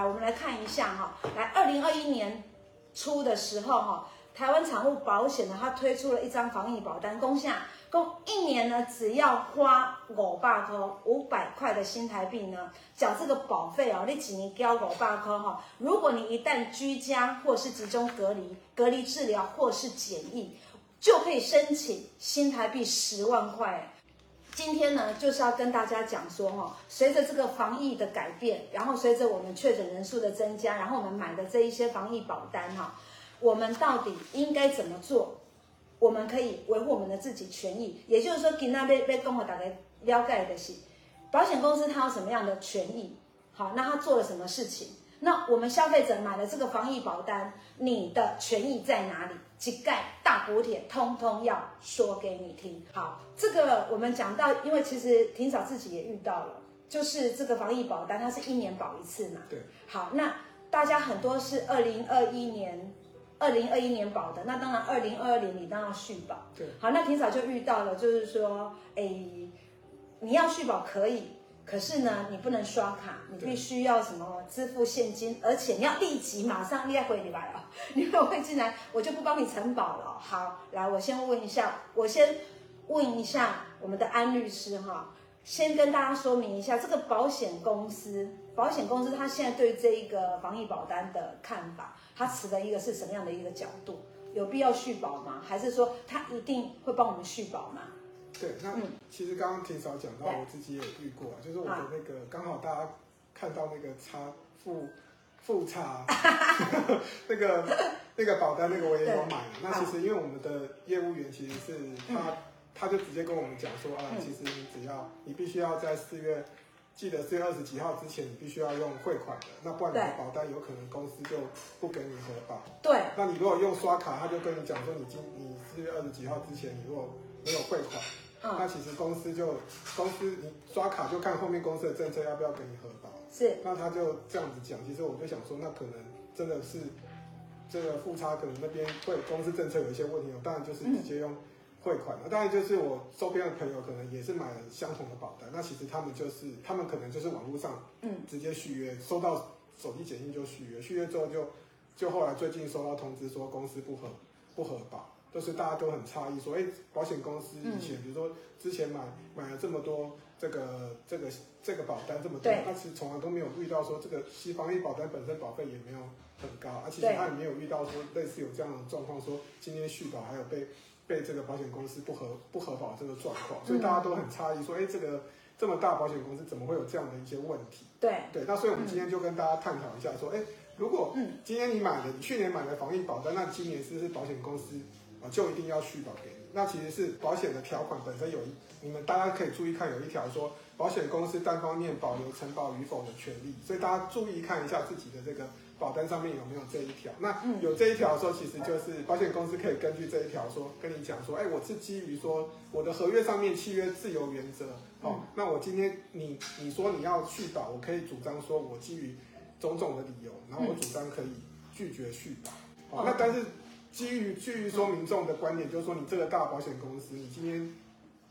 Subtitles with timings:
[0.00, 2.42] 来，我们来看一下哈，来，二零二一年
[2.94, 15.62] 初的时候哈，台湾产物保险呢，它推出了一张防疫保单，公下公一年呢，只要花五百块五百块的新台币呢，缴这个保费哦，你几年交五百块哈。
[15.76, 20.56] 如果你一旦居家或是集中隔离、隔离治疗或是检疫，
[20.98, 23.92] 就可以申请新台币十万块。
[24.62, 32.94] 今天呢，就是要跟大家讲说哈，随着这个防疫的改变，然后随着我们确诊人数的增加，然后我们买的这一些防疫保单哈，
[33.40, 35.40] 我们到底应该怎么做？
[35.98, 38.02] 我们可以维护我们的自己权益。
[38.06, 39.64] 也就是说，给那被被跟我大家
[40.02, 40.74] 了解的是，
[41.32, 43.16] 保险公司它有什么样的权益？
[43.54, 44.88] 好，那他做了什么事情？
[45.20, 49.34] 那我们消费者买了这个防疫保单，你的权益在哪里？
[49.58, 52.82] 乞丐大补帖，通通要说给你听。
[52.94, 59.42] 好，这个我们讲到，因为其实婷嫂自己也遇到了，就是这个防疫保单，它是一年保一次嘛。
[59.50, 59.58] 对。
[59.86, 60.34] 好，那
[60.70, 62.94] 大家很多是二零二一年、
[63.38, 66.36] 二零二一年保的，那当然二零二二年你当然要续保。
[66.56, 66.66] 对。
[66.78, 69.02] 好，那霆嫂就遇到了，就是说，哎，
[70.20, 71.32] 你要续保可以。
[71.70, 77.62] 可是呢，你不能刷卡，你必须要什么支付现金，而且你要立即马上立刻回来哦。
[77.94, 80.18] 你如果会进来，我就不帮你承保了。
[80.18, 82.38] 好，来，我先问一下，我先
[82.88, 94.00] 问一下我们的安律师哈，先跟大家说明一下这个保险公司，保险公司他现在对这一个防疫保单的看法，他持的一个是什么样的一个角度？
[94.34, 95.40] 有必要续保吗？
[95.46, 97.82] 还是说他一定会帮我们续保吗？
[98.40, 98.74] 对，那
[99.10, 102.88] 其实刚刚霆嫂讲到，我自己也遇过，就是我的那个刚好大家
[103.34, 104.32] 看到那个差
[104.64, 104.88] 复
[105.42, 106.04] 复差
[107.28, 107.64] 那个
[108.16, 109.44] 那个保单，那个我也有买。
[109.62, 112.36] 那其实因为我们的业务员其实是他，
[112.74, 116.44] 他就直接跟我们讲说啊，其实你只要你必须要在四月，
[116.94, 121.36] 记得四月二十几号之前，你必须要用汇款的，那不然你的保单有可能公司就
[121.80, 122.62] 不给你核保。
[122.82, 123.00] 对。
[123.16, 127.08] 那你如果用刷卡，他就跟你讲说，你今你四月二十几号之前，你如果
[127.44, 128.02] 没有汇款。
[128.42, 129.54] 嗯、那其实公司就
[129.96, 133.58] 公司你刷卡就看后面公司的政策要不要给你核保，是。
[133.62, 135.94] 那他就这样子讲，其实我就想说，那可能
[136.34, 136.78] 真的是
[137.68, 141.36] 这个复差，可能那边会公司政策有一些问题，当然就是直接用
[141.82, 142.28] 汇款了。
[142.30, 151.46] 当然就是我周边的朋友可能也是买了相同的保单，那其实他们就是他们可能就是网络上嗯直接续约，收到手机简讯就续约，续约之后就
[151.94, 154.08] 就后来最近收到通知说公司不合
[154.56, 155.14] 不核保。
[155.32, 159.00] 就是大家都很诧异，说，哎，保险公司以前，比如说之前买
[159.34, 161.28] 买了这么多这个这个
[161.62, 165.98] 这个保单这么多，但是从来都没有遇到说这个西防疫保单本身保费也没有
[166.40, 170.66] 很高，而且他也没有遇到说类似有这样的状况，说今天续保还有被
[171.06, 175.22] 被这个保险公司不合不合保这个状况，所以大家都很诧异，说，哎，这个
[175.56, 177.86] 这么大保险公司怎么会有这样的一些问题？
[178.00, 178.24] 对。
[178.32, 180.42] 对，那所以我们今天就跟大家探讨一下，说，哎，
[180.76, 181.14] 如果
[181.44, 184.80] 今天你买的你去年买的防疫保单，那今年是不是保险公司？
[185.22, 186.36] 啊，就一定要续保给你。
[186.52, 188.50] 那其实是保险的条款本身有一，
[188.82, 193.54] 你们大家可以注意看，有一条说保险公司单方面保留承保与否的权利。
[193.64, 195.48] 所以大家注意看一下自己的这个
[195.78, 197.12] 保单上面有没有这一条。
[197.20, 204.66] 那有这一条的时候，其实就是保险公司可以根据这一条说跟你讲说，哎，我是基于说我的合约上面契约自由原则，
[205.02, 209.14] 哦，那我今天你你说你要续保，我可以主张说我基于
[209.60, 211.28] 种种的理由，然后我主张可以
[211.72, 212.50] 拒绝续保。
[212.98, 213.44] 哦，那但是。
[213.92, 217.74] 基于基于说民众的观点，就是说你这个大保险公司，你今天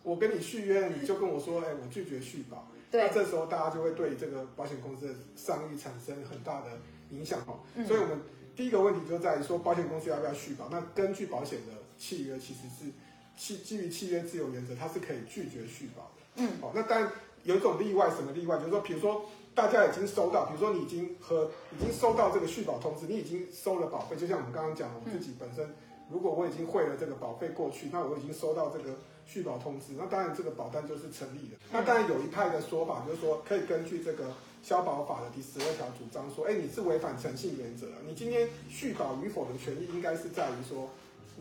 [0.04, 2.68] 我跟你续约，你就跟我说，哎，我拒绝续保。
[2.90, 3.02] 对。
[3.02, 6.68] 那这时候大家就会对这个保险公司的商誉产生很大的
[7.12, 7.60] 影响哈。
[7.76, 7.86] 嗯。
[7.86, 8.20] 所以我们
[8.56, 10.70] 第一个问题就在于说，保险公司要不要续保？
[10.70, 12.92] 那根据保险的契约，其实是
[13.36, 16.22] 契基于契约自由原则，它是可以拒绝续保的。
[16.38, 16.50] 嗯。
[16.62, 17.12] 好，那当然
[17.44, 18.58] 有一种例外，什么例外？
[18.58, 19.26] 就是说，比如说。
[19.60, 25.76] 大家已经收到，比如说你已经和已经收到这个续保通知，你已经收了保费，就像我们刚刚讲，我自己本身，
[26.10, 31.58] 如果我已经汇了这个保费过去，那我已经收到这个续保通知，那当然这个保单就是成立的。
[31.74, 34.32] 那当然有一派的说法就是说，可以根据这个
[34.64, 40.88] 消保法的第十二条主张说，哎，你是违反诚信原则，你今天续保与否的权利应该是在于说，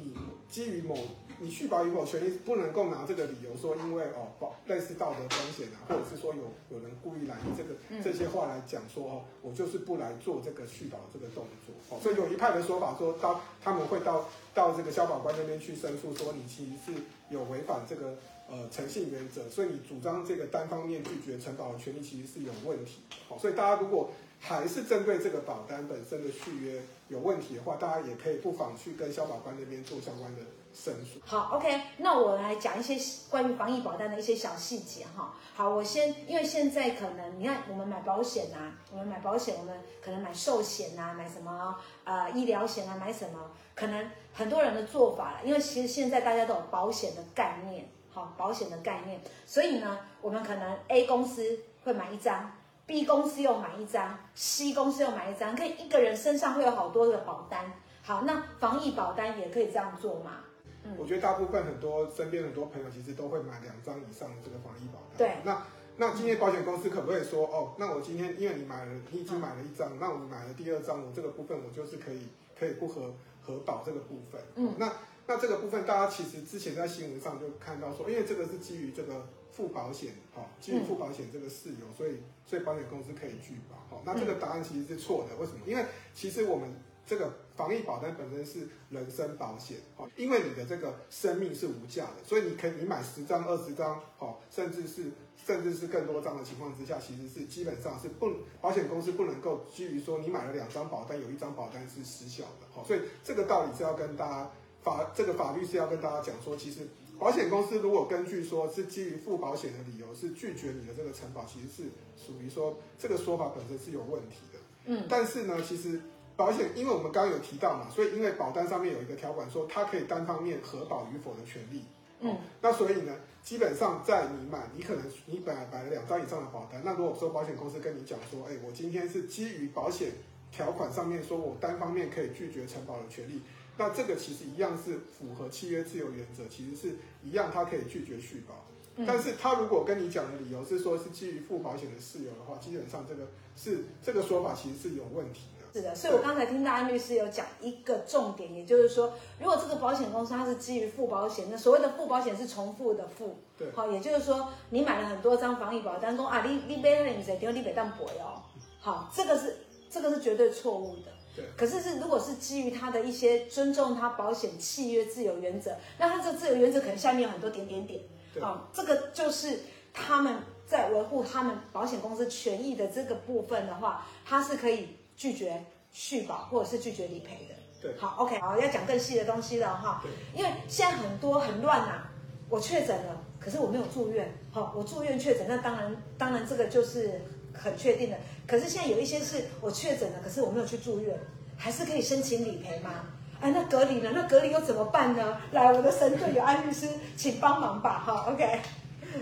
[0.03, 0.15] 你
[0.49, 0.97] 基于某。
[1.41, 17.01] 你续保与否权利不能够拿这个理由说，因为哦保类似道德风险啊，或者是说有有人故意来这个这些话来讲说哦，我就是不来做这个续保这个动作哦，所以有一派的说法说到他们会到到这个消保官那边去申诉，说你其实是
[17.31, 18.17] 有违反这个
[18.51, 23.03] 呃诚信原则，所以你主张这个单方面拒绝承保的权利其实是有问题。
[23.29, 24.11] 好，所以大家如果
[24.41, 30.43] 还是针对这个保单本身的续约有问题的话，大家也可以不妨去跟消保官那边做相关的
[30.75, 31.19] 申诉。
[31.25, 32.97] 好，OK，那我来讲一些
[33.31, 35.35] 关于防疫保单的一些小细节哈。
[35.55, 41.75] 好，我先，因为现在可能你看我们买保险啊，我们买保险，我们可能买寿险啊，买什么
[42.05, 52.53] 呃医疗险啊，买什么，可能很多人的做法，因为其实现在大家都有保险的概念，好，保险的概念，所以呢，我们可能 A 公司会买一张。
[52.89, 57.71] B 公司又买一张，C 公司又买一张，可以一个人身上会有好多的保单。
[58.03, 60.39] 好，那防疫保单也可以这样做吗？
[60.85, 65.19] 嗯，我觉得大部分很多身边很多朋友其实都会买两张以上的这个防疫保单。
[65.19, 65.63] 对，那
[65.99, 74.41] 那今天保险公司可不可以说，哦，那我今天因为你买了，你已经买了一张，嗯，那我买了第二张，我这个部分我就是可以可以不核核保这个部分。
[74.55, 74.91] 嗯，那
[75.27, 79.29] 那这个部分大家其实之前在新闻上就看到说，因为这个是基于这个。
[79.59, 85.59] 附保险，哈，基于付保险这个事由，所以所以保险公司可以拒保，哈，那这个答案其实是错的，为什么？
[85.67, 85.85] 因为
[86.15, 86.73] 其实我们
[87.05, 95.11] 这个防疫保单本身是人身保险，哈，因为你的这个生命是无价的，所以你可以你买十张、二十张，哈，甚至是
[95.45, 104.51] 甚至是更多张的情况之下，其实是基本上是不保险公司不能够基于说你买了两张保单，有一张保单是失效的，哈，所以这个道理是要跟大家
[104.85, 106.87] 法这个法律是要跟大家讲说，其实。
[107.19, 111.83] 保险公司如果根据说是基于付保险的理由是拒绝你的这个承保，其实是
[112.17, 114.59] 属于说这个说法本身是有问题的。
[114.87, 116.01] 嗯，但是呢，其实
[116.37, 121.83] 保险，因为我们刚刚有提到嘛，所以因为保单上面有一个条款说它可以单方面核保与否的权利。
[122.21, 130.13] 嗯，那所以呢，基本上在你买，你可能你本来买了两张以上的保单，那如果说保险公司跟你讲说，哎，我今天是基于保险
[130.51, 133.43] 条款上面说我单方面可以拒绝承保的权利。
[133.77, 138.55] 那这个其实一样是符合契约自由原则，其实是一样，他可以拒绝续保。
[138.97, 139.07] 嗯。
[139.07, 145.67] 但是他如果跟你讲的理由是说是基于附保险的事由的话，基本上这个是这个说法其实是有问题的。
[145.71, 158.43] 是的，所以我刚才听到安律师有讲一个重点，也就是说，如果这个保险公司它是基于附保险，那所谓的附保险是重复的附，对，好，也就是说你买了很多张防疫保单，说啊，你你买了你谁，因为你没当赔哦，
[158.81, 159.59] 好，这个是
[159.91, 161.13] 这个是绝对错误的。
[161.57, 168.01] 可是是，如果是基于他的一些尊重他保险契约自由原则，那他这个自由原则可能下面有很多点点点，
[168.41, 169.61] 啊、哦，这个就是
[169.95, 177.55] 他们在维护他们保险公司权益的这个部分的话，他是可以拒绝续保或者是拒绝理赔的。
[177.81, 180.03] 对，好，OK，好，要讲更细的东西了哈，
[180.35, 182.03] 因为现在很多很乱呐，
[182.49, 187.21] 我确诊了，可是我没有住院，好，我住院确诊，那当然当然这个就是。
[187.55, 188.17] 很确定的，
[188.49, 191.15] 可是现在有一些是我确诊了，可是我没有去住院，
[191.59, 193.05] 还是可以申请理赔吗？
[193.41, 194.11] 哎，那隔离呢？
[194.15, 195.39] 那隔离又怎么办呢？
[195.53, 197.99] 来，我的神队友安律师，请帮忙吧。
[198.01, 198.59] 哈，OK。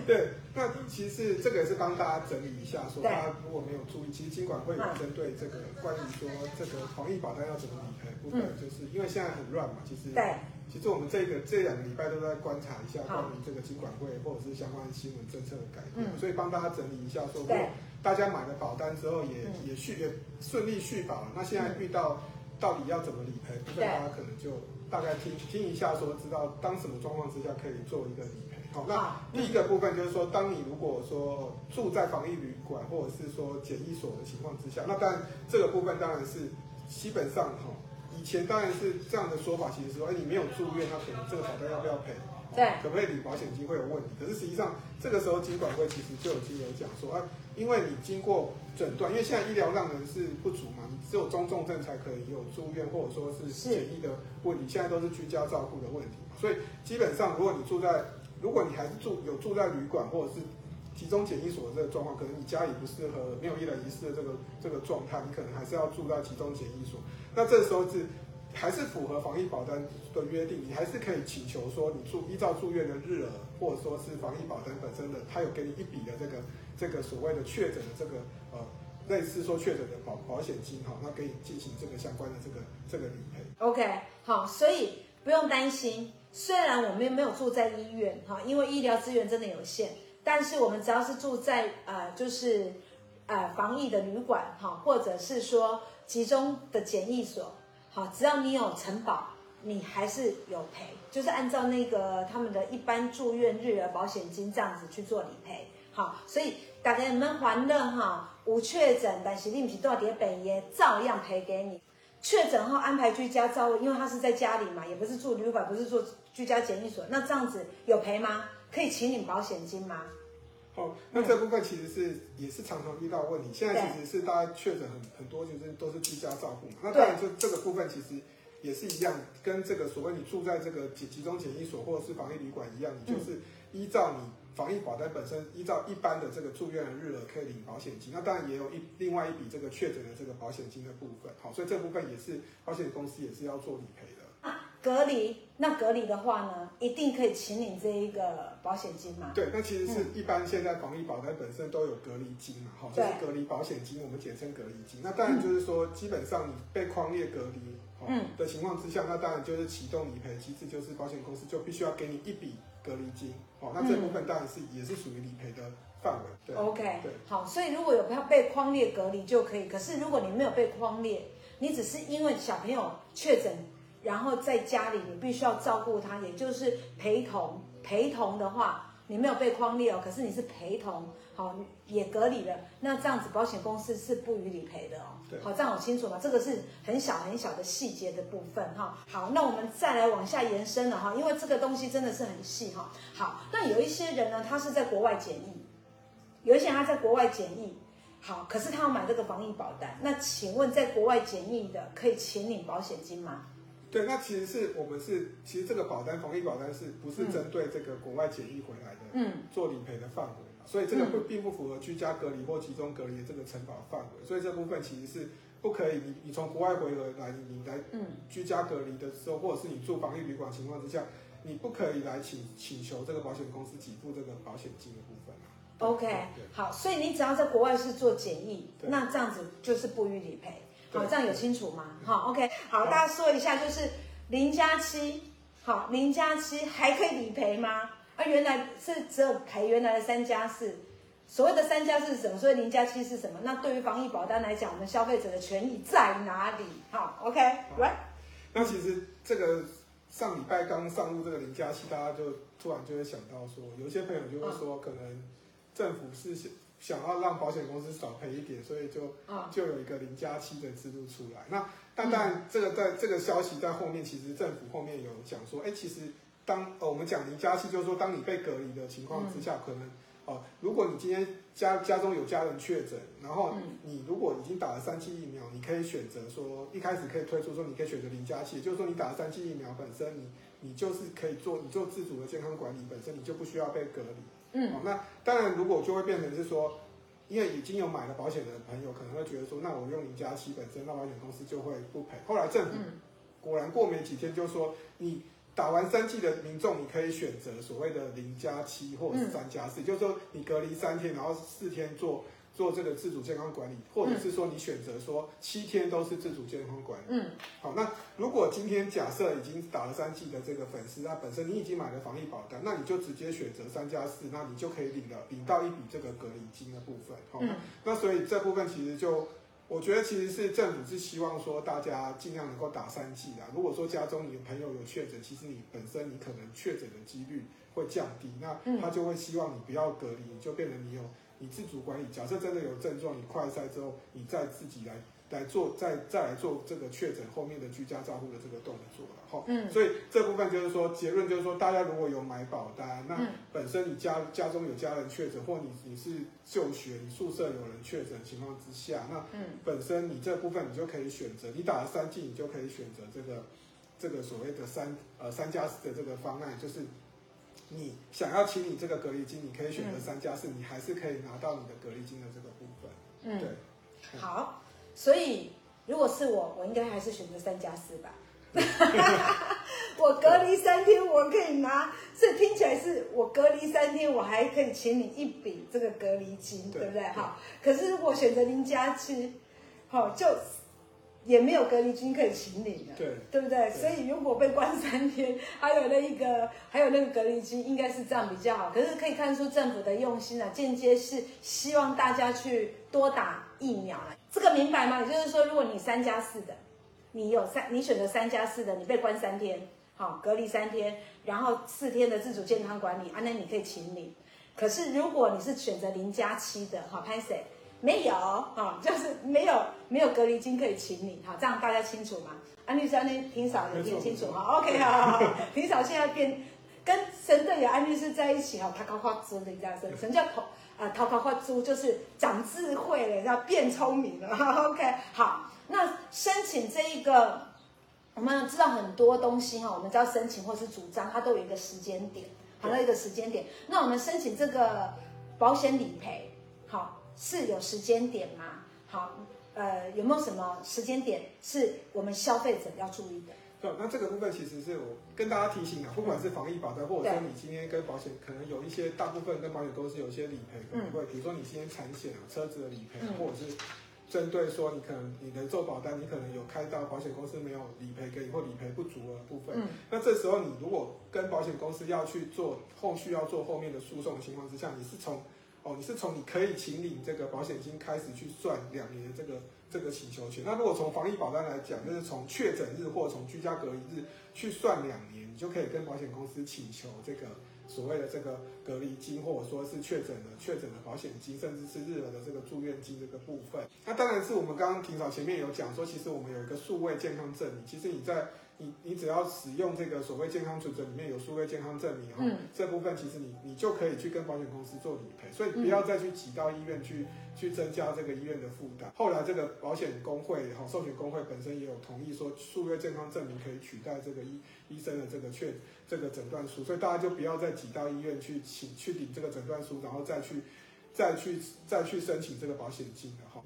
[0.06, 10.34] 对，那其实这个也是帮大家整理一下，说大家如果没有注意，其实金管会有针对这个关于说这个防疫保单要怎么理赔部分，就是因为现在很乱嘛，其实对。
[10.73, 17.56] 其实我们这个这两个礼拜都在观察一下关于这个金管会或者是相关新闻政策的改变，所以帮大家整理一下说，如果
[18.06, 20.08] 大家买了保单之后也也续也
[20.41, 22.17] 顺利续保了，那现在遇到
[22.61, 24.53] 到底要怎么理赔，部分大家可能就
[24.88, 28.58] 大概听听一下，说知道当什么状况之下可以做一个理赔。
[28.73, 36.49] 好，那第一个部分就是说，当你如果说住在防疫旅馆或者是说检疫所的情况之下，那当然这个部分当然是
[36.88, 37.75] 基本上哈。
[38.17, 42.14] 以前当然是这样的说法，其实说，哎，你没有住院，那可能这个保单要不要赔？
[42.56, 44.08] 对，可不可以理保险金会有问题。
[44.19, 47.23] 可是实际上，这个时候金管会其实就已经有讲说，啊，
[47.55, 54.09] 因为你经过诊断，因为现在医疗量能是不足嘛，你只有中重症才可以有住院或者说是检疫的
[54.42, 58.04] 问题，现在都是居家照顾的问题嘛，所以基本上，如果你住在，
[58.40, 60.40] 如果你还是住有住在旅馆或者是
[60.99, 64.31] 集中检疫所的这个状况，可能你家里不适合，没有一人一室的这个
[64.62, 66.99] 这个状态，你可能还是要住在集中检疫所。
[67.35, 68.07] 那这时候是
[68.55, 69.83] 还是符合防疫保单
[70.15, 76.43] 的约定，你还是可以请求说，你住依照住院的日额，或者说是防疫保单本身的，他有给你一笔的这个
[76.79, 78.12] 这个所谓的确诊的这个
[78.53, 78.59] 呃
[79.09, 82.57] 类似说确诊的保保险金哈，那可以进行这个相关的这个
[82.91, 83.43] 这个理赔。
[83.59, 89.91] OK，好，所以不用担心，虽然我们没有住在医院哈，因为医疗资源真的有限。
[90.25, 92.73] 但是我们只要是住在呃，就是
[93.26, 97.55] 呃防疫的旅馆哈，或者是说集中的检疫所，
[97.97, 99.26] 好，只要你有承保，
[99.62, 111.81] 你还是有赔，就是按照那个他们的一般住院日额保险金这样子去做理赔，好，所以大家你们还的哈，无确诊但是你不是住在本业，照样赔给你。
[112.21, 118.45] 确诊后安排居家照顾，因为他是在家里嘛，也不是住旅馆，不是住居家检疫所，那这样子有赔吗？
[118.71, 120.03] 可以请领保险金吗？
[120.76, 123.49] 哦，那这部分其实是也是常常遇到问题。
[123.52, 126.76] 现在其实是大家确诊很很多，就是都是居家照顾嘛。
[126.83, 128.21] 那当然，就这个部分其实
[128.61, 133.40] 也是一样，跟这个所谓你住在这个集集中检疫所或者是防疫旅馆一样，你就是
[133.73, 138.12] 依照你防疫保单本身，依照一般的这个住院的日额可以领保险金。
[138.12, 141.33] 那当然也有一另外一笔这个确诊的这个保险金的部分。
[141.40, 144.15] 好，所以这部分也是保险公司也是要做理赔的。
[144.87, 149.33] 隔离，那隔离的话呢，一定可以请领这一个保险金嘛？
[149.35, 155.00] 对，那其实是一般现在防疫保单本身都有隔离金嘛，哈、嗯，就是隔离保险金，我们简称隔离金。
[155.02, 157.61] 那当然就是说，基本上你被框列隔离，
[158.07, 165.69] 嗯，的情况之下，那当然就是启动理赔机制，就是保险公司就必须要给你一笔隔离金，哦，那这部分当然是也是属于理赔的
[166.00, 166.31] 范围。
[166.47, 171.26] 对，OK，对，好，所以如果有要被框列隔离就可以，可是如果你没有被框列，
[171.59, 173.52] 你只是因为小朋友确诊。
[174.07, 177.61] 然后在家里，你必须要照顾他，也就是陪同。
[177.83, 181.55] 陪同的话，你没有被框列哦，可是你是陪同，好，
[181.89, 182.55] 也隔离了。
[182.81, 185.19] 那这样子，保险公司是不予理赔的哦。
[185.29, 185.41] 对。
[185.43, 186.21] 好，这样好清楚吗？
[186.23, 188.97] 这个是很小很小的细节的部分哈。
[189.11, 192.91] 好，那我们再来往下延伸了哈，因为这个东西真的是很细哈。
[193.13, 195.67] 好，那有一些人呢，他是在国外检疫，
[196.45, 197.77] 有一些人他在国外检疫，
[198.21, 199.99] 好，可是他要买这个防疫保单。
[200.01, 203.47] 那请问，在国外检疫的可以请领保险金吗？
[203.90, 210.33] 对，那其实是我们是，其实这个保单防疫保单是不是针对这个国外检疫回来的，嗯，做理赔的范围，
[210.66, 215.31] 所以这个不并不符合居家隔离或集中隔离的这个承保范围，所以这部分其实是
[215.62, 217.78] 不可以，你你从国外回来，你来
[218.28, 221.05] 居家隔离的时候，或者是你住防疫旅馆情况之下，
[221.45, 225.47] 你不可以来请请求这个保险公司给付这个保险金的部分啊。
[225.78, 230.62] OK，好，所以你只要在国外是做检疫，那这样子就是不予理赔。
[230.93, 231.85] 好，这样有清楚吗？
[232.05, 233.88] 好，OK，好，大家说一下，就是
[234.28, 235.23] 零加七，
[235.62, 237.90] 好，零加七还可以理赔吗？
[238.16, 240.75] 啊，原来是只有赔原来的三加四，
[241.28, 242.38] 所谓的三加四是什么？
[242.38, 243.40] 所以零加七是什么？
[243.43, 246.64] 那对于防疫保单来讲，我们消费者的权益在哪里？
[246.90, 247.40] 好，OK，
[247.78, 247.97] 来，
[248.55, 249.62] 那其实这个
[250.11, 252.25] 上礼拜刚上路这个零加七，大家就
[252.62, 255.23] 突然就会想到说，有些朋友就会说，可能
[255.75, 256.35] 政府是
[256.78, 259.14] 想要让保险公司少赔一点，所以就
[259.50, 261.45] 就有一个零加七的制度出来。
[261.49, 266.12] 那但但这个在这个消息在后面，其实政府后面有讲说，哎，其实
[266.45, 269.90] 当呃我们讲零加七，就是说当你被隔离的情况之下，可能
[270.26, 280.28] 哦，如果你今天家家中有家人确诊，然后你如果已经打了三期疫苗，你可以选择说一开始可以推出说你可以选择零加七，就是说你打了三期疫苗本身你
[280.61, 284.36] 你就是可以做你做自主的健康管理，本身你就不需要被隔离。
[284.53, 286.81] 嗯，哦，那当然，如果就会变成是说，
[287.29, 292.17] 因为已经有买了保险的朋友可能会觉得说，那我用零加七本身，那保险公司就会不赔。
[292.26, 292.73] 后来政府
[293.41, 295.23] 果然过没几天就说，你
[295.55, 302.25] 打完三剂的民众，你可以选择所谓的零加七或者是三加四，就是说你隔离三天，然后四天做。
[302.57, 307.05] 做这个自主健康管理，或者是说你选择说七天都是自主健康管理。
[307.09, 307.27] 嗯，
[307.61, 317.15] 好，那如果今天假设已经打了三剂的这个粉丝，那本身你已经买了防疫保单，那你就直接选择三加四，那你就可以领了领到一笔这个隔离金的部分。
[317.31, 319.29] 好，嗯，那所以这部分其实就
[319.69, 323.43] 我觉得其实是政府是希望说大家尽量能够打三剂的。
[323.55, 327.45] 如果说家中你的朋友有确诊，其实你本身你可能确诊的几率
[327.75, 331.03] 会降低，那他就会希望你不要隔离，你就变成你有。
[331.38, 334.95] 你自主管理，假设真的有症状，你快筛之后，你再自己来
[335.31, 339.45] 来做，再再来做这个确诊后面的居家照护的这个动作了哈。
[339.47, 343.19] 嗯，所以这部分就是说，结论就是说，大家如果有买保单，那
[343.52, 346.11] 本身你家家中有家人确诊，或你你是
[346.45, 353.45] 就学，你宿舍有人确诊情况之下，那嗯，本身你这部分你就可以选择，你打了三剂，你就可以选择这个
[353.99, 356.87] 这个所谓的三呃三加四的这个方案，就是。
[357.68, 362.90] 你想要请你这个隔离金，你可以选择三加四，你还是可以拿到你的隔离金的这个部分。
[363.23, 363.49] 嗯，对。
[364.20, 364.62] 好，
[364.94, 365.52] 所以
[365.87, 368.14] 如果是我，我应该还是选择三加四吧。
[369.99, 377.02] 我隔离三天，我可以拿，这听起来是我隔离三天，我还可以请你一笔这个隔离金，对，对不对？
[377.08, 379.35] 好，可是如果选择零加七，
[379.88, 380.26] 好就。
[381.26, 383.68] 也没有隔离金可以请领的，对，对不对？
[383.68, 388.71] 对，所以如果被关三天，还有那一个， 还有那个隔离金，应该是这样比较好。
[388.71, 394.16] 可是可以看出政府的用心啊，间接是希望大家去多打疫苗了。
[394.30, 395.00] 这个明白吗？
[395.00, 396.54] 也就是说，如果你三加四的，
[397.12, 399.61] 你有三，你选择三加四的，你被关三天，
[399.97, 404.14] 好，隔离三天，然后四天的自主健康管理，啊，那你可以请领。
[404.54, 407.45] 可是如果你是选择零加七的，好，拍谁？
[407.80, 412.30] 没有啊，就是没有没有隔离金可以请你哈，这样大家清楚吗？
[412.64, 416.42] 安律师，安律平嫂有听清楚哈？OK，好好好，平嫂现在变
[416.85, 420.42] 跟神队友安律师在一起哈，他高高直的这样子， 什么叫同
[420.78, 424.28] 呃，头壳发珠就是长智慧了，要变聪明了。
[424.68, 427.40] OK，好，那申请这一个，
[428.14, 432.26] 我们知道很多东西哈，我们知道申请或是主张，它都有一个时间点，
[432.61, 433.47] 好，有一个时间点。
[433.68, 434.92] 那我们申请这个
[435.38, 436.30] 保险理赔，
[436.66, 438.64] 好，是有时间点吗？
[438.87, 439.16] 好，
[439.54, 443.32] 呃，有没有什么时间点是我们消费者要注意的？
[443.61, 453.56] 对，那这个部分其实是我跟大家提醒啊，不管是防疫保单，或者说你今天跟保险可能有一些大部分跟保险公司有一些理赔，可能会比如说你今天产险啊、车子的理赔，或者是
[454.08, 465.23] 针对说你可能你的做保单，你可能有开到保险公司没有理赔给你或理赔不足的部分，那这时候你如果跟保险公司要去做后续要做后面的诉讼的情况之下，你是从
[465.66, 469.42] 哦你是从你可以请领这个保险金开始去算两年的这个。
[469.68, 477.26] 这个请求权，那如果从防疫保单来讲，就是从确诊日或从居家隔离日去算两年，你就可以跟保险公司请求这个
[477.66, 483.66] 所谓的这个隔离金，或者说是确诊的确诊的保险金，甚至是日额的这个住院金这个部分。
[483.85, 488.28] 那当然是我们刚刚庭嫂前面有讲说，其实我们有一个数位健康证明，其实你在。
[488.59, 498.91] 你你只要使用这个所谓健康存折里面有数位健康证明哈，嗯、这部分其实你你就可以去跟保险公司做理赔，所以不要再去挤到医院去去增加这个医院的负担。
[498.97, 505.53] 后来这个保险工会哈，寿险工会本身也有同意说，数位健康证明可以取代这个医医生的这个确
[505.87, 510.43] 这个诊断书，所以大家就不要再挤到医院去请去领这个诊断书，然后再去
[510.95, 513.43] 再去再去申请这个保险金了哈。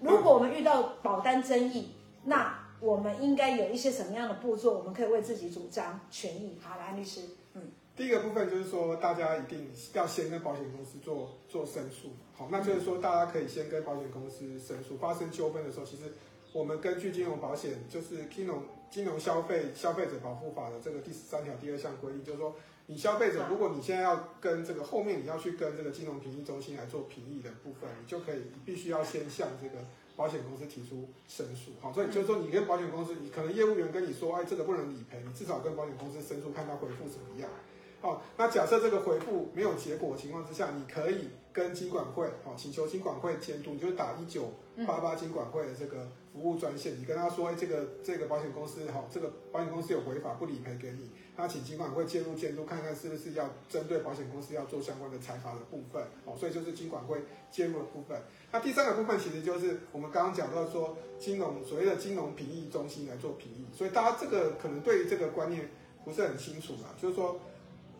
[0.00, 1.88] 如果我们遇到保单争议，
[2.24, 6.58] 那我们应该有一些什么样的步骤，我们可以为自己主张权益？
[6.60, 7.20] 好，来，律师，
[7.54, 7.62] 嗯，
[7.94, 16.12] 第一个部分就是说，大家一定要先跟保险公司做做申诉，好，那就是说，大家可以先跟保险公司申诉，发生纠纷的时候，其实
[16.52, 22.52] 我们根据金融保险，就是金融金融消费消费者保护法的这个第十三条第二项规定，就是说，
[22.86, 29.84] 你消费者如果你现在要跟这个后面你要去跟这个金融评议中心来做评议的部分，你就可以，你必须要先向这个。
[30.14, 37.48] 保险公司提出申诉，好，所以就是说，你跟保险公司，你可能业务员跟你说，哎，这个不能理赔，你至少跟保险公司申诉，看他回复怎么样。
[38.02, 44.52] 好，那假设这个回复没有结果的情况之下，你可以跟金管会，好，请求金管会监督，你就打一九
[44.86, 58.18] 八八金管会的这个服务专线，你跟他说，哎，这个这个保险公司，好，这个保险公司有违法不理赔给你，那请金管会介入监督，看看是不是要针对保险公司要做相关的裁罚的部分，好，所以就是金管会介入的部分。
[58.50, 65.68] 那第三个部分其实就是我们刚刚讲到说，金融所谓的金融评议中心来做评议，所以大家这个可能对于这个观念
[66.04, 67.38] 不是很清楚嘛，就是说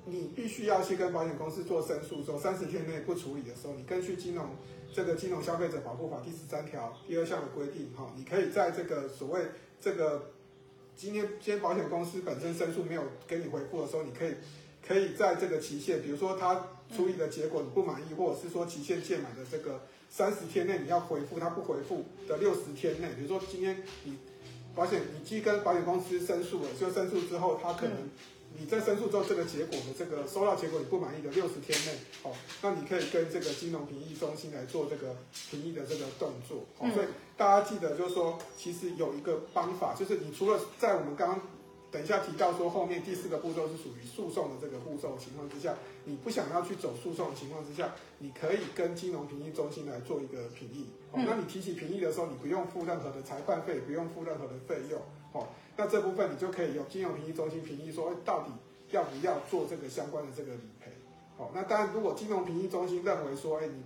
[0.05, 4.47] 你必须要去跟保险公司做申诉，说三十天内不处理的时候，你根据金融
[4.93, 9.41] 这个金融消费者保护法第十三条第二项的规定，哈，你可以在这个所谓
[9.81, 10.33] 这个
[10.97, 14.35] 今天今天保险公司本身申诉没有给你回复的时候，你可以
[14.87, 19.81] 可以在这个期限，比如说他处理的结果你不满意，或者是说期限届满的这个。
[20.15, 24.19] 三十天内你要回复，他不回复的六十天内，比如说今天你
[24.75, 27.97] 保险你既跟保险公司申诉了，就申诉之后，他可能
[28.59, 35.17] 你在申诉之后这个结果的这个收到结果你不满意的六十天内，哦，那你可以跟这个金融评议中心来做这个
[35.51, 41.41] 评议的这个动作，哦，所以大家记得就是说，其实有一个方法，就是你除了在我们刚刚。
[41.93, 45.75] 等一下提到说，后面第四个步骤是属于诉讼的这个步骤情况之下，
[46.07, 50.87] 你不想要去走诉讼的情况之下，你可以跟金融评议中心来做一个评议。
[51.11, 54.99] 哦，那你提起评议的时候，你不用付任何的裁判费，不用付任何的费用。
[55.33, 58.51] 哦，那这部分你就可以由金融评议中心评议说，到底
[58.91, 60.93] 要不要做这个相关的这个理赔。
[61.37, 63.83] 好，那当然，如果金融评议中心认为说，哎，你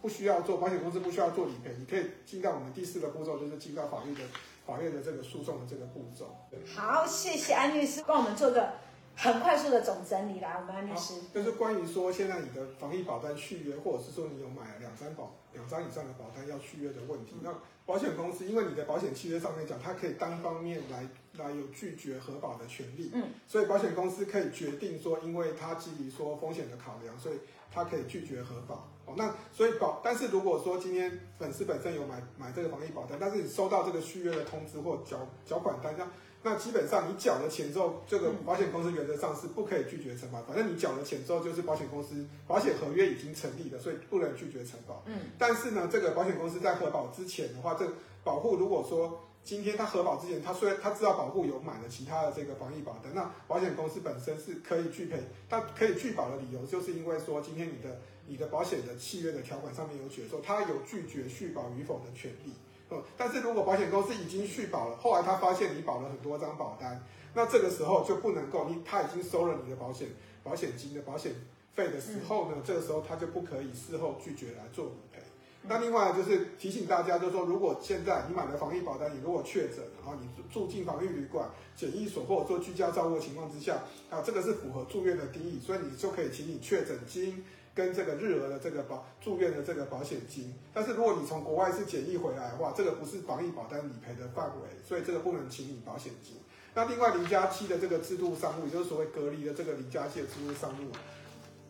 [0.00, 4.20] 不需要做，保险公司不需要做理赔，你可以进到我们第四个步骤，就是进到法律的。
[4.66, 6.36] 法院的这个诉讼的这个步骤。
[6.74, 8.72] 好，谢谢安律师帮我们做个
[9.16, 10.40] 很快速的总整理。
[10.40, 17.36] 来，我们安律师，就是关于说现在你的防疫保单续约，或者是说你有买了两张保两张以上的保单要续约的问题。
[17.42, 17.52] 那
[17.86, 21.08] 保险公司因为你的保险契约上面讲，它可以单方面来
[21.42, 23.10] 来有拒绝核保的权利。
[23.14, 27.36] 嗯，所以保险公司可以决定说，因为它基于说风险的考量，所以
[27.72, 28.88] 它可以拒绝核保。
[29.06, 36.04] 哦，那所以保，但是如果说今天粉丝本身有买买这个防疫保单，但是你收到这个续约的通知或缴缴款单，那
[36.46, 45.02] 那基本上你缴了钱之后，这个保险公司原则上是不可以拒绝承保，反正你缴了钱之后，就是保险公司保险合约已经成立了，所以不能拒绝承保。
[45.06, 47.84] 嗯，但是呢，这个保险公司在核保之前的话，这
[48.22, 49.20] 保护如果说。
[49.46, 62.54] 今天他核保之前，他虽然他知道保护有买了其他的这个防疫保单，那保险公司本身是可以拒赔，他可以拒保的理由就是因为说今天你的你的保险的契约的条款上面有写说，他有拒绝续保与否的权利。
[62.90, 67.02] 嗯，但是如果保险公司已经续保了，后来他发现你保了很多张保单，
[67.34, 70.08] 那这个时候就不能够，你他已经收了你的保险
[70.44, 71.34] 保险金的保险
[71.74, 75.20] 费的时候呢，这个时候他就不可以事后拒绝来做理赔。
[75.68, 87.44] 那另外就是提醒大家，就是说，如果现在你买了防疫保单，你如果确诊，然后你住进防疫旅馆、检疫所或者做居家照顾的情况之下，啊，这个是符合住院的定义，所以你就可以请你确诊金
[87.76, 90.52] 跟这个日额的这个保住院的这个保险金。
[90.72, 96.36] 但是如果你从国外是检疫回来的话，这个不是防疫保单理赔的范围，所以这个不能请你保险金。
[96.74, 100.90] 那另外零加七的这个制度商务，也就是所谓隔离的这个零加七的制度商务。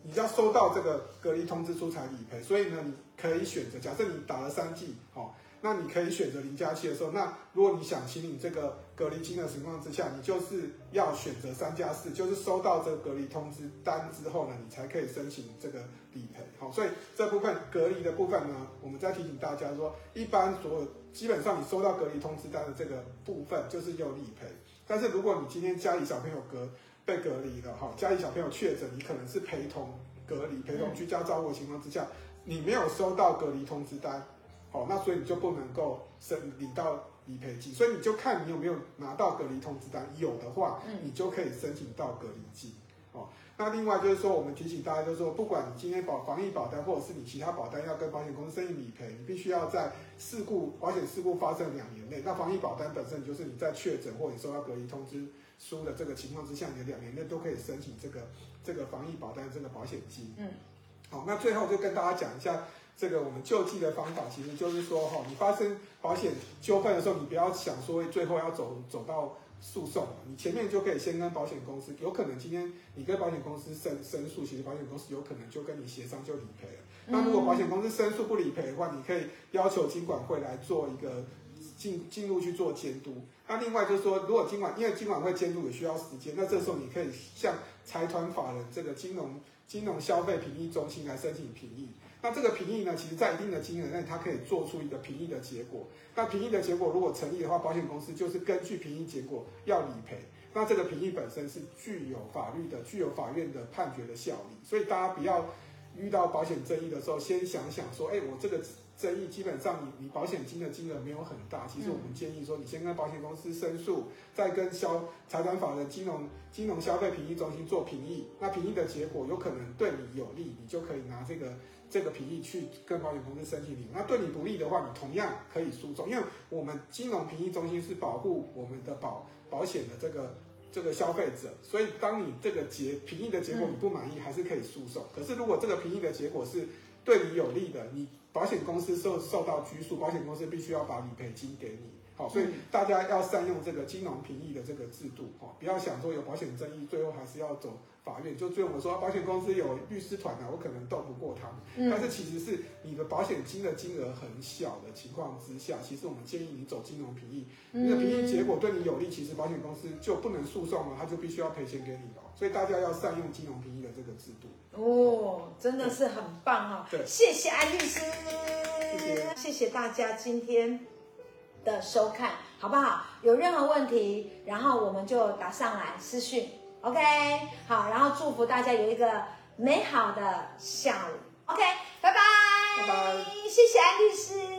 [0.03, 5.37] 你要收到这个隔离通知书才理赔，所以呢，你可以选择，假设你打了三剂，好，
[5.67, 15.81] 那你可以选择零加七的时候，那如果你想请领这个隔离金的情况之下，你就是要选择三加四，就是收到这个隔离通知单之后呢，你才可以申请这个
[16.13, 24.47] 理赔，好，所以这部分隔离的部分呢，我们再提醒大家说，一般所有基本上你收到隔离通知单的这个部分就是有理赔，
[24.87, 26.71] 但是如果你今天家里小朋友隔
[27.05, 29.99] 被隔离了哈，家里小朋友确诊，你可能是陪同
[30.29, 32.07] 隔离、陪同居家照顾的情况之下，
[32.45, 34.25] 你没有收到隔离通知单，
[34.77, 42.75] 好，那所以你就不能够申领到理赔金，所以你就看你有没有拿到隔离通知单，有的话，你就可以申请到隔离金，
[43.13, 55.27] 哦，那另外就是说，我们提醒大家就是说，不管你今天保防疫保单，或者是你其他保单要跟保险公司申请理赔，你必须要在事故保险事故发生两年内，那防疫保单本身就是你在确诊或者你收到隔离通知。
[55.59, 58.29] 书的这个情况之下，你的两年内都可以申请这个
[58.63, 60.35] 这个防疫保单这个保险金。
[60.37, 60.51] 嗯，
[61.09, 62.65] 好，那最后就跟大家讲一下
[62.97, 76.83] 这个我们救济的方法，其实就是说哈，你发生保险纠纷的时候，你不要想说最后要走走到诉讼，你前面就可以先跟保险公司，有可能今天你跟保险公司申申诉，其实保险公司有可能就跟你协商就理赔了。
[77.09, 81.25] 那如果保险公司申诉不理赔的话，你可以要求金管会来做一个。
[81.77, 83.15] 进进入去做监督，
[83.49, 87.55] 那另外就是说，如果金管，因为金管会监督也需要时间，那这时候你可以向
[87.85, 91.89] 财团法人这个金融金融消费评议中心来申请评议。
[92.27, 95.87] 那这个评议呢，其实在一定的金额内，它可以做出一个评议的结果。
[96.17, 100.19] 那评议的结果如果成立的话，保险公司就是根据评议结果要理赔。
[100.53, 104.57] 那这个评议本身是具有法律的、具有法院的判决的效力。
[104.65, 105.47] 所以大家不要
[105.97, 108.61] 遇到保险争议的时候，先想想说，哎，我这个。
[108.99, 114.05] 争议基本上你，你你保险金的金额没有很大，其实我们建议说，你先跟保险公司申诉，
[114.35, 118.29] 再跟消财产法的金融金融消费评议中心做评议。
[118.41, 121.53] 那评议的结果有可能对你有利，你就可以拿这个
[121.91, 123.89] 这个评议去跟保险公司申请领。
[123.93, 130.39] 那对你不利的话，你同样可以诉讼，因为我们金融评议中心是保护我们的保保险的这个
[130.73, 135.05] 这个消费者，所以当你这个结评议的结果你不满意，还是可以诉讼。
[135.15, 136.67] 可是如果这个评议的结果是
[137.05, 138.09] 对你有利的，你。
[138.37, 141.89] 保险公司受受到拘束，保险公司必须要把理赔金给你。
[142.15, 148.37] 好，所以大家要善用这个金融评议的这个制度，哈，不要想说有保险争议，最后还是要走法院。
[148.37, 151.91] 就最后我说保险公司有律师团啊，我可能斗不过他们。
[151.91, 157.47] 但是其实是你的保险金的金额很小的情况之下，其实我们建议你走金融评议。
[157.73, 162.23] 你的评议结果对你有利，其实保险公司就不能诉讼了，他就必须要赔钱给你了。
[162.39, 164.49] 所以大家要善用金融评议的这个制度。
[164.79, 166.87] 哦，真的是很棒哈！
[166.91, 168.01] 对，谢谢安律师，
[168.93, 170.87] 谢谢，谢谢大家今天
[171.65, 173.07] 的收看，好不好？
[173.23, 176.51] 有任何问题，然后我们就打上来私讯
[176.83, 177.01] ，OK？
[177.67, 179.25] 好，然后祝福大家有一个
[179.57, 181.63] 美好的下午，OK？
[182.03, 182.21] 拜拜，
[182.77, 184.57] 拜拜，谢谢安律师。